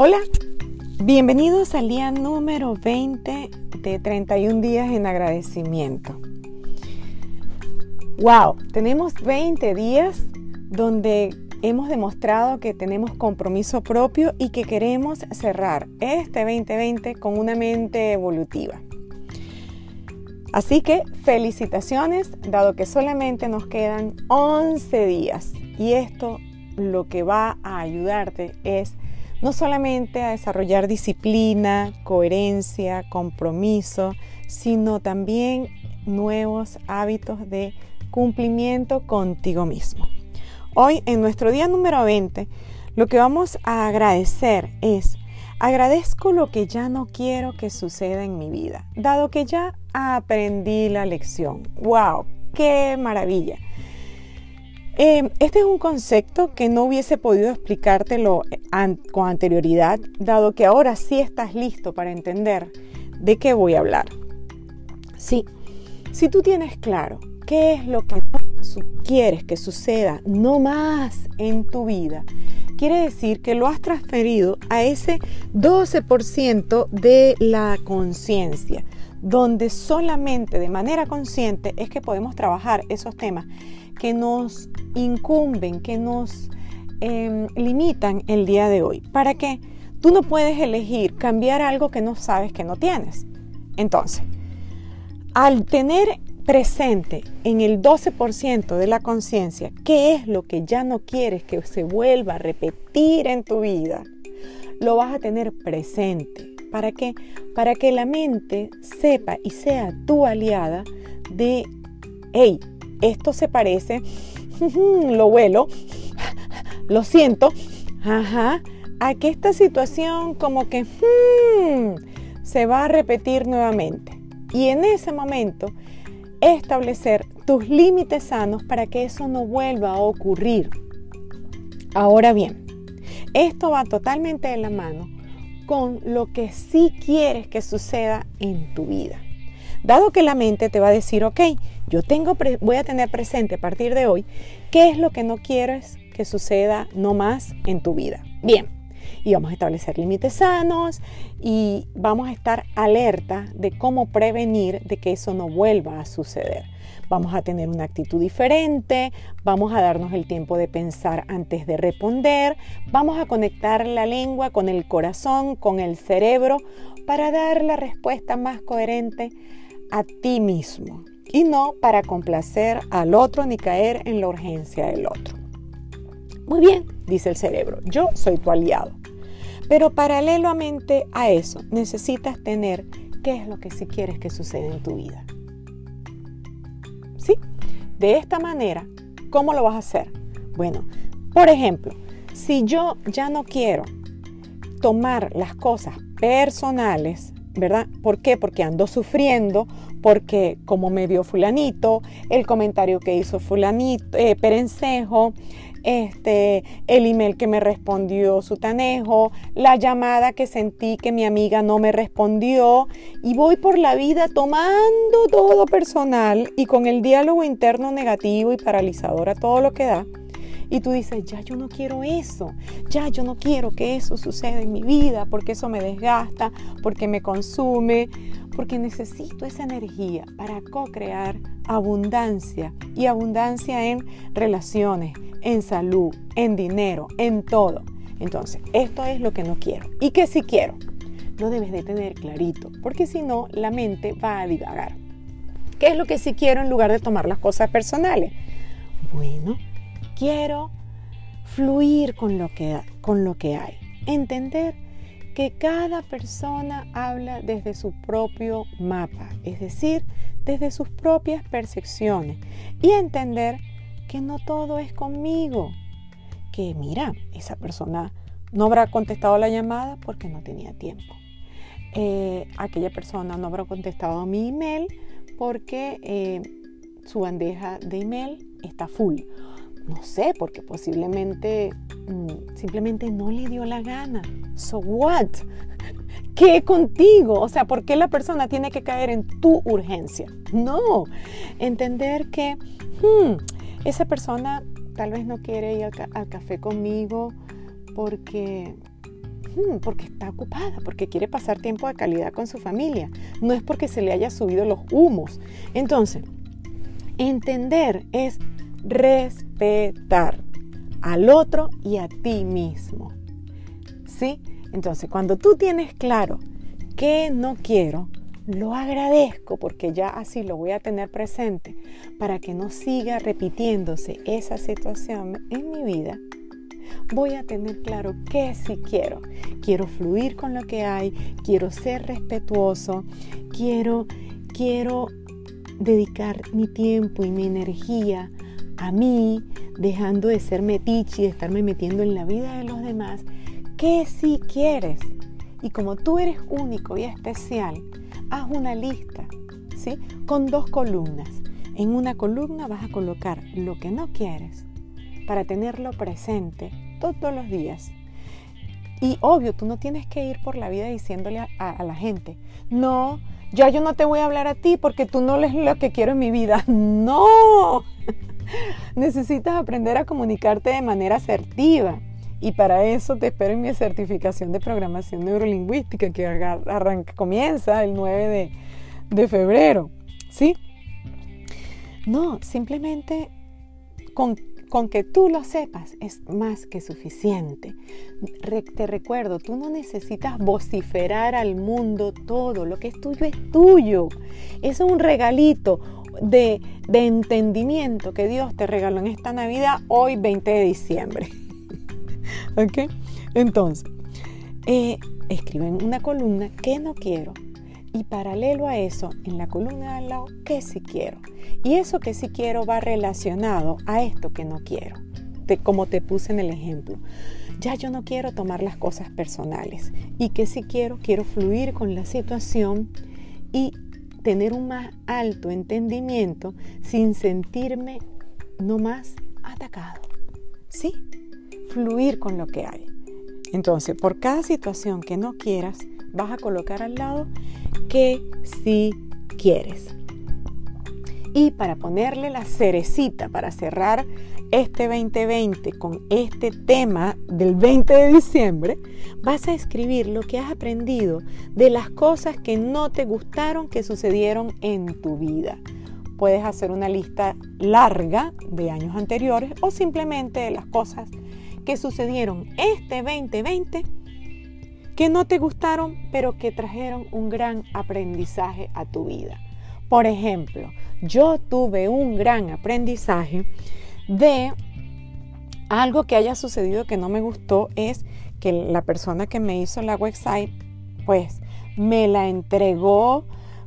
[0.00, 0.18] Hola,
[1.02, 3.50] bienvenidos al día número 20
[3.82, 6.20] de 31 días en agradecimiento.
[8.18, 10.24] Wow, tenemos 20 días
[10.68, 11.30] donde
[11.62, 18.12] hemos demostrado que tenemos compromiso propio y que queremos cerrar este 2020 con una mente
[18.12, 18.80] evolutiva.
[20.52, 26.38] Así que felicitaciones, dado que solamente nos quedan 11 días y esto
[26.76, 28.94] lo que va a ayudarte es
[29.40, 34.12] no solamente a desarrollar disciplina, coherencia, compromiso,
[34.46, 35.68] sino también
[36.06, 37.74] nuevos hábitos de
[38.10, 40.08] cumplimiento contigo mismo.
[40.74, 42.48] Hoy, en nuestro día número 20,
[42.96, 45.16] lo que vamos a agradecer es,
[45.60, 50.88] agradezco lo que ya no quiero que suceda en mi vida, dado que ya aprendí
[50.88, 51.62] la lección.
[51.80, 52.26] ¡Wow!
[52.54, 53.56] ¡Qué maravilla!
[55.00, 58.42] Eh, este es un concepto que no hubiese podido explicártelo
[59.12, 62.72] con anterioridad, dado que ahora sí estás listo para entender
[63.20, 64.06] de qué voy a hablar.
[65.16, 65.44] Sí,
[66.10, 68.20] si tú tienes claro qué es lo que
[69.04, 72.24] quieres que suceda no más en tu vida,
[72.76, 75.20] quiere decir que lo has transferido a ese
[75.54, 78.84] 12% de la conciencia,
[79.22, 83.46] donde solamente de manera consciente es que podemos trabajar esos temas
[83.98, 86.48] que nos incumben, que nos
[87.00, 89.00] em, limitan el día de hoy.
[89.00, 89.60] ¿Para qué?
[90.00, 93.26] Tú no puedes elegir cambiar algo que no sabes que no tienes.
[93.76, 94.22] Entonces,
[95.34, 101.00] al tener presente en el 12% de la conciencia qué es lo que ya no
[101.00, 104.02] quieres que se vuelva a repetir en tu vida,
[104.80, 106.56] lo vas a tener presente.
[106.70, 107.14] ¿Para qué?
[107.54, 110.84] Para que la mente sepa y sea tu aliada
[111.30, 111.64] de,
[112.32, 112.60] hey,
[113.00, 114.02] esto se parece,
[114.60, 115.68] lo huelo,
[116.88, 117.52] lo siento,
[118.04, 118.62] ajá,
[119.00, 124.18] a que esta situación como que hmm, se va a repetir nuevamente.
[124.52, 125.66] Y en ese momento,
[126.40, 130.70] establecer tus límites sanos para que eso no vuelva a ocurrir.
[131.94, 132.66] Ahora bien,
[133.34, 135.08] esto va totalmente de la mano
[135.66, 139.20] con lo que sí quieres que suceda en tu vida.
[139.82, 141.40] Dado que la mente te va a decir, ok,
[141.86, 144.24] yo tengo voy a tener presente a partir de hoy
[144.70, 148.22] qué es lo que no quieres que suceda no más en tu vida.
[148.42, 148.68] Bien,
[149.24, 151.00] y vamos a establecer límites sanos
[151.40, 156.64] y vamos a estar alerta de cómo prevenir de que eso no vuelva a suceder.
[157.08, 159.12] Vamos a tener una actitud diferente,
[159.44, 162.56] vamos a darnos el tiempo de pensar antes de responder,
[162.90, 166.58] vamos a conectar la lengua con el corazón, con el cerebro,
[167.06, 169.30] para dar la respuesta más coherente
[169.90, 175.06] a ti mismo y no para complacer al otro ni caer en la urgencia del
[175.06, 175.36] otro.
[176.46, 178.92] Muy bien, dice el cerebro, yo soy tu aliado.
[179.68, 182.86] Pero paralelamente a eso, necesitas tener
[183.22, 185.24] qué es lo que sí quieres que suceda en tu vida.
[187.18, 187.34] ¿Sí?
[187.98, 188.86] De esta manera,
[189.30, 190.12] ¿cómo lo vas a hacer?
[190.56, 190.86] Bueno,
[191.34, 191.92] por ejemplo,
[192.32, 193.84] si yo ya no quiero
[194.80, 197.86] tomar las cosas personales ¿verdad?
[198.02, 198.36] ¿Por qué?
[198.36, 199.66] Porque ando sufriendo,
[200.02, 205.32] porque como me vio fulanito, el comentario que hizo fulanito, eh, perencejo,
[205.82, 211.78] este, el email que me respondió sutanejo, la llamada que sentí que mi amiga no
[211.78, 212.88] me respondió
[213.22, 218.56] y voy por la vida tomando todo personal y con el diálogo interno negativo y
[218.56, 220.06] paralizador a todo lo que da
[220.70, 222.52] y tú dices, ya yo no quiero eso,
[222.88, 226.52] ya yo no quiero que eso suceda en mi vida, porque eso me desgasta,
[226.82, 228.08] porque me consume,
[228.54, 237.08] porque necesito esa energía para co-crear abundancia y abundancia en relaciones, en salud, en dinero,
[237.18, 237.82] en todo.
[238.20, 239.88] Entonces, esto es lo que no quiero.
[240.00, 240.74] ¿Y que si quiero?
[241.38, 244.96] Lo debes de tener clarito, porque si no, la mente va a divagar.
[245.78, 248.32] ¿Qué es lo que sí quiero en lugar de tomar las cosas personales?
[249.12, 249.56] Bueno,
[250.18, 250.72] quiero
[251.44, 253.78] fluir con lo que, con lo que hay.
[254.06, 254.74] Entender
[255.34, 260.04] que cada persona habla desde su propio mapa, es decir,
[260.44, 262.38] desde sus propias percepciones.
[262.82, 263.58] Y entender
[264.08, 265.70] que no todo es conmigo.
[266.52, 268.12] Que mira, esa persona
[268.50, 271.14] no habrá contestado la llamada porque no tenía tiempo.
[271.94, 274.88] Eh, aquella persona no habrá contestado mi email
[275.38, 276.42] porque eh,
[277.06, 279.20] su bandeja de email está full
[279.88, 281.70] no sé, porque posiblemente
[282.08, 284.22] mm, simplemente no le dio la gana.
[284.54, 285.28] So what?
[286.34, 287.40] ¿Qué contigo?
[287.40, 290.26] O sea, ¿por qué la persona tiene que caer en tu urgencia?
[290.52, 291.04] No,
[291.58, 292.56] entender que
[293.02, 293.38] hmm,
[293.84, 294.62] esa persona
[294.94, 297.32] tal vez no quiere ir al, café conmigo
[297.94, 298.74] porque
[299.82, 303.10] porque está ocupada, porque quiere pasar tiempo de calidad con su familia.
[303.40, 305.40] No es porque se le haya subido los humos.
[305.74, 306.22] Entonces,
[307.16, 308.38] entender es
[308.84, 310.40] respetar
[311.00, 313.12] al otro y a ti mismo.
[314.06, 314.40] ¿Sí?
[314.72, 316.38] Entonces, cuando tú tienes claro
[316.96, 318.08] que no quiero,
[318.46, 321.76] lo agradezco porque ya así lo voy a tener presente
[322.18, 326.18] para que no siga repitiéndose esa situación en mi vida.
[327.14, 329.20] Voy a tener claro que sí quiero.
[329.62, 331.12] Quiero fluir con lo que hay,
[331.44, 333.04] quiero ser respetuoso,
[333.50, 334.06] quiero
[334.58, 335.06] quiero
[335.78, 338.28] dedicar mi tiempo y mi energía
[338.78, 339.42] a mí,
[339.76, 343.24] dejando de ser metiche y de estarme metiendo en la vida de los demás,
[343.76, 345.00] que si quieres.
[345.62, 347.82] Y como tú eres único y especial,
[348.30, 349.26] haz una lista,
[349.76, 349.98] ¿sí?
[350.26, 351.28] Con dos columnas.
[351.74, 354.64] En una columna vas a colocar lo que no quieres
[355.26, 356.70] para tenerlo presente
[357.00, 357.90] todos los días.
[359.00, 362.36] Y obvio, tú no tienes que ir por la vida diciéndole a, la gente,
[362.68, 363.20] no,
[363.52, 365.92] ya yo no te voy a hablar a ti porque tú no lees lo que
[365.92, 366.64] quiero en mi vida.
[366.68, 367.84] No,
[368.94, 372.00] necesitas aprender a comunicarte de manera asertiva.
[372.40, 377.94] Y para eso te espero en mi certificación de programación neurolingüística que arranca, comienza el
[377.94, 378.52] 9 de,
[379.10, 379.90] de febrero.
[380.30, 380.54] ¿Sí?
[382.06, 383.28] No, simplemente
[384.14, 384.36] con
[384.68, 387.74] con que tú lo sepas es más que suficiente.
[388.76, 392.64] te recuerdo, tú no necesitas vociferar al mundo todo.
[392.64, 394.08] Lo que es tuyo es tuyo.
[394.62, 395.80] Es un regalito
[396.20, 396.60] de,
[396.92, 401.28] entendimiento que Dios te regaló en esta Navidad, hoy 20 de diciembre.
[402.56, 402.90] ¿Ok?
[403.34, 403.90] Entonces,
[404.66, 404.98] eh,
[405.28, 407.34] escribe en una columna que no quiero,
[407.92, 411.18] y paralelo a eso, en la columna de al lado, ¿qué sí quiero?
[411.64, 414.96] Y eso que sí quiero va relacionado a esto que no quiero,
[415.62, 416.98] como te puse en el ejemplo.
[417.60, 421.94] Ya yo no quiero tomar las cosas personales y que si quiero, quiero fluir con
[421.94, 422.90] la situación
[423.52, 423.72] y
[424.28, 426.52] tener un más alto entendimiento
[426.82, 427.98] sin sentirme
[428.58, 430.02] no más atacado.
[430.68, 430.92] ¿Sí?
[431.70, 432.84] Fluir con lo que hay.
[433.54, 435.78] Entonces, por cada situación que no quieras,
[436.12, 437.26] vas a colocar al lado
[437.88, 438.90] que si
[439.38, 439.97] quieres.
[441.34, 444.06] Y para ponerle la cerecita, para cerrar
[444.50, 448.78] este 2020 con este tema del 20 de diciembre,
[449.22, 451.20] vas a escribir lo que has aprendido
[451.50, 455.58] de las cosas que no te gustaron que sucedieron en tu vida.
[456.16, 461.08] Puedes hacer una lista larga de años anteriores o simplemente de las cosas
[461.64, 463.84] que sucedieron este 2020
[464.96, 469.38] que no te gustaron, pero que trajeron un gran aprendizaje a tu vida.
[469.88, 470.70] Por ejemplo,
[471.02, 473.46] yo tuve un gran aprendizaje
[474.08, 474.52] de
[475.68, 478.04] algo que haya sucedido que no me gustó es
[478.40, 480.50] que la persona que me hizo la website,
[481.06, 481.40] pues
[481.76, 483.24] me la entregó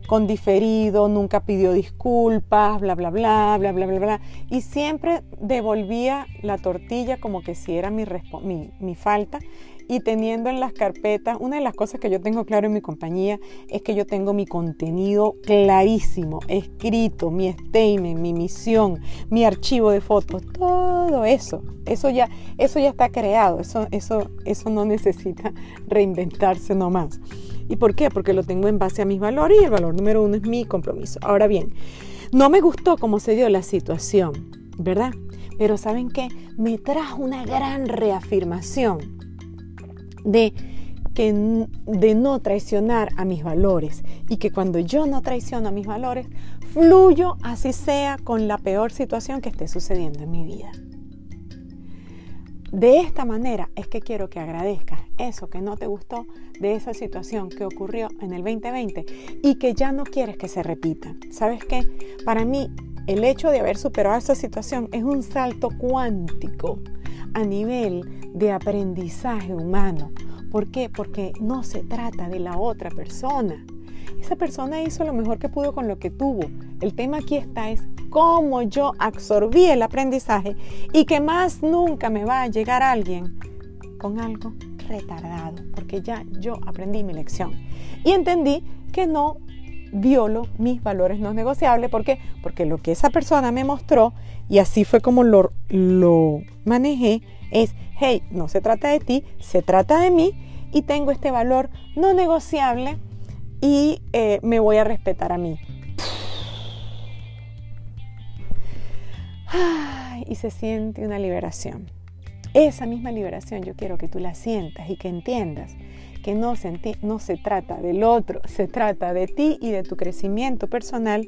[0.07, 4.21] con diferido, nunca pidió disculpas, bla, bla, bla, bla, bla, bla, bla.
[4.49, 8.05] Y siempre devolvía la tortilla como que si era mi,
[8.79, 9.39] mi, falta
[9.87, 12.81] y teniendo en las carpetas, una de las cosas que yo tengo claro en mi
[12.81, 19.91] compañía es que yo tengo mi contenido clarísimo, escrito, mi statement, mi misión, mi archivo
[19.91, 25.51] de fotos, todo eso, eso ya, eso ya está creado, eso, eso, eso no necesita
[25.87, 27.19] reinventarse nomás.
[27.71, 28.09] ¿Y por qué?
[28.09, 30.65] Porque lo tengo en base a mis valores y el valor número uno es mi
[30.65, 31.19] compromiso.
[31.21, 31.73] Ahora bien,
[32.33, 35.13] no me gustó cómo se dio la situación, ¿verdad?
[35.57, 36.27] Pero ¿saben qué?
[36.57, 39.17] Me trajo una gran reafirmación
[40.25, 40.53] de
[41.13, 41.31] que
[41.85, 46.27] de no traicionar a mis valores y que cuando yo no traiciono a mis valores,
[46.73, 50.73] fluyo así sea con la peor situación que esté sucediendo en mi vida.
[52.71, 56.25] De esta manera es que quiero que agradezcas eso que no te gustó
[56.57, 59.05] de esa situación que ocurrió en el 2020
[59.43, 61.13] y que ya no quieres que se repita.
[61.31, 61.81] ¿Sabes qué?
[62.23, 62.69] Para mí
[63.07, 66.79] el hecho de haber superado esa situación es un salto cuántico
[67.33, 70.13] a nivel de aprendizaje humano.
[70.49, 70.89] ¿Por qué?
[70.89, 73.65] Porque no se trata de la otra persona.
[74.21, 76.49] Esa persona hizo lo mejor que pudo con lo que tuvo.
[76.79, 80.55] El tema aquí está es cómo yo absorbí el aprendizaje
[80.93, 83.39] y que más nunca me va a llegar alguien
[83.97, 84.53] con algo
[84.87, 87.53] retardado, porque ya yo aprendí mi lección
[88.03, 89.37] y entendí que no
[89.93, 91.89] violo mis valores no negociables.
[91.89, 92.19] ¿Por qué?
[92.43, 94.13] Porque lo que esa persona me mostró,
[94.49, 99.61] y así fue como lo, lo manejé, es, hey, no se trata de ti, se
[99.61, 100.33] trata de mí
[100.73, 102.97] y tengo este valor no negociable
[103.61, 105.57] y eh, me voy a respetar a mí.
[110.27, 111.87] Y se siente una liberación.
[112.53, 115.75] Esa misma liberación yo quiero que tú la sientas y que entiendas
[116.21, 121.27] que no se, trata del otro, se trata de ti y de tu crecimiento personal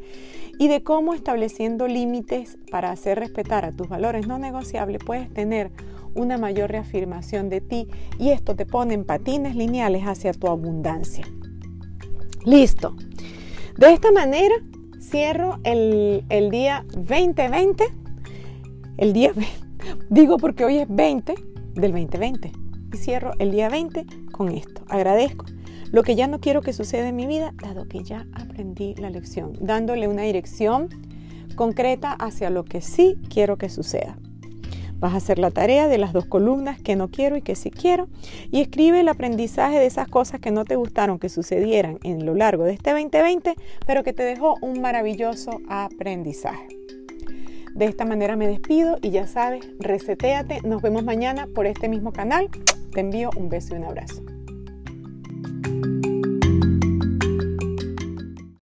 [0.60, 5.72] y de cómo estableciendo límites para hacer respetar a tus valores no negociables puedes tener
[6.14, 7.88] una mayor reafirmación de ti
[8.20, 11.26] y esto te pone en patines lineales hacia tu abundancia.
[12.46, 12.96] Listo.
[13.78, 14.56] De esta manera
[15.02, 17.84] cierro el, el día 2020,
[18.98, 19.32] el día,
[20.10, 21.36] digo porque hoy es 20
[21.74, 22.52] del 2020
[22.94, 24.84] y cierro el día 20 con esto.
[24.88, 25.46] Agradezco
[25.92, 29.10] lo que ya no quiero que suceda en mi vida, dado que ya aprendí la
[29.10, 30.90] lección, dándole una dirección
[31.56, 34.18] concreta hacia lo que sí quiero que suceda.
[35.00, 37.70] Vas a hacer la tarea de las dos columnas que no quiero y que sí
[37.70, 38.08] quiero
[38.52, 42.34] y escribe el aprendizaje de esas cosas que no te gustaron que sucedieran en lo
[42.34, 46.83] largo de este 2020, pero que te dejó un maravilloso aprendizaje.
[47.74, 50.62] De esta manera me despido y ya sabes, reseteate.
[50.64, 52.50] Nos vemos mañana por este mismo canal.
[52.92, 54.24] Te envío un beso y un abrazo.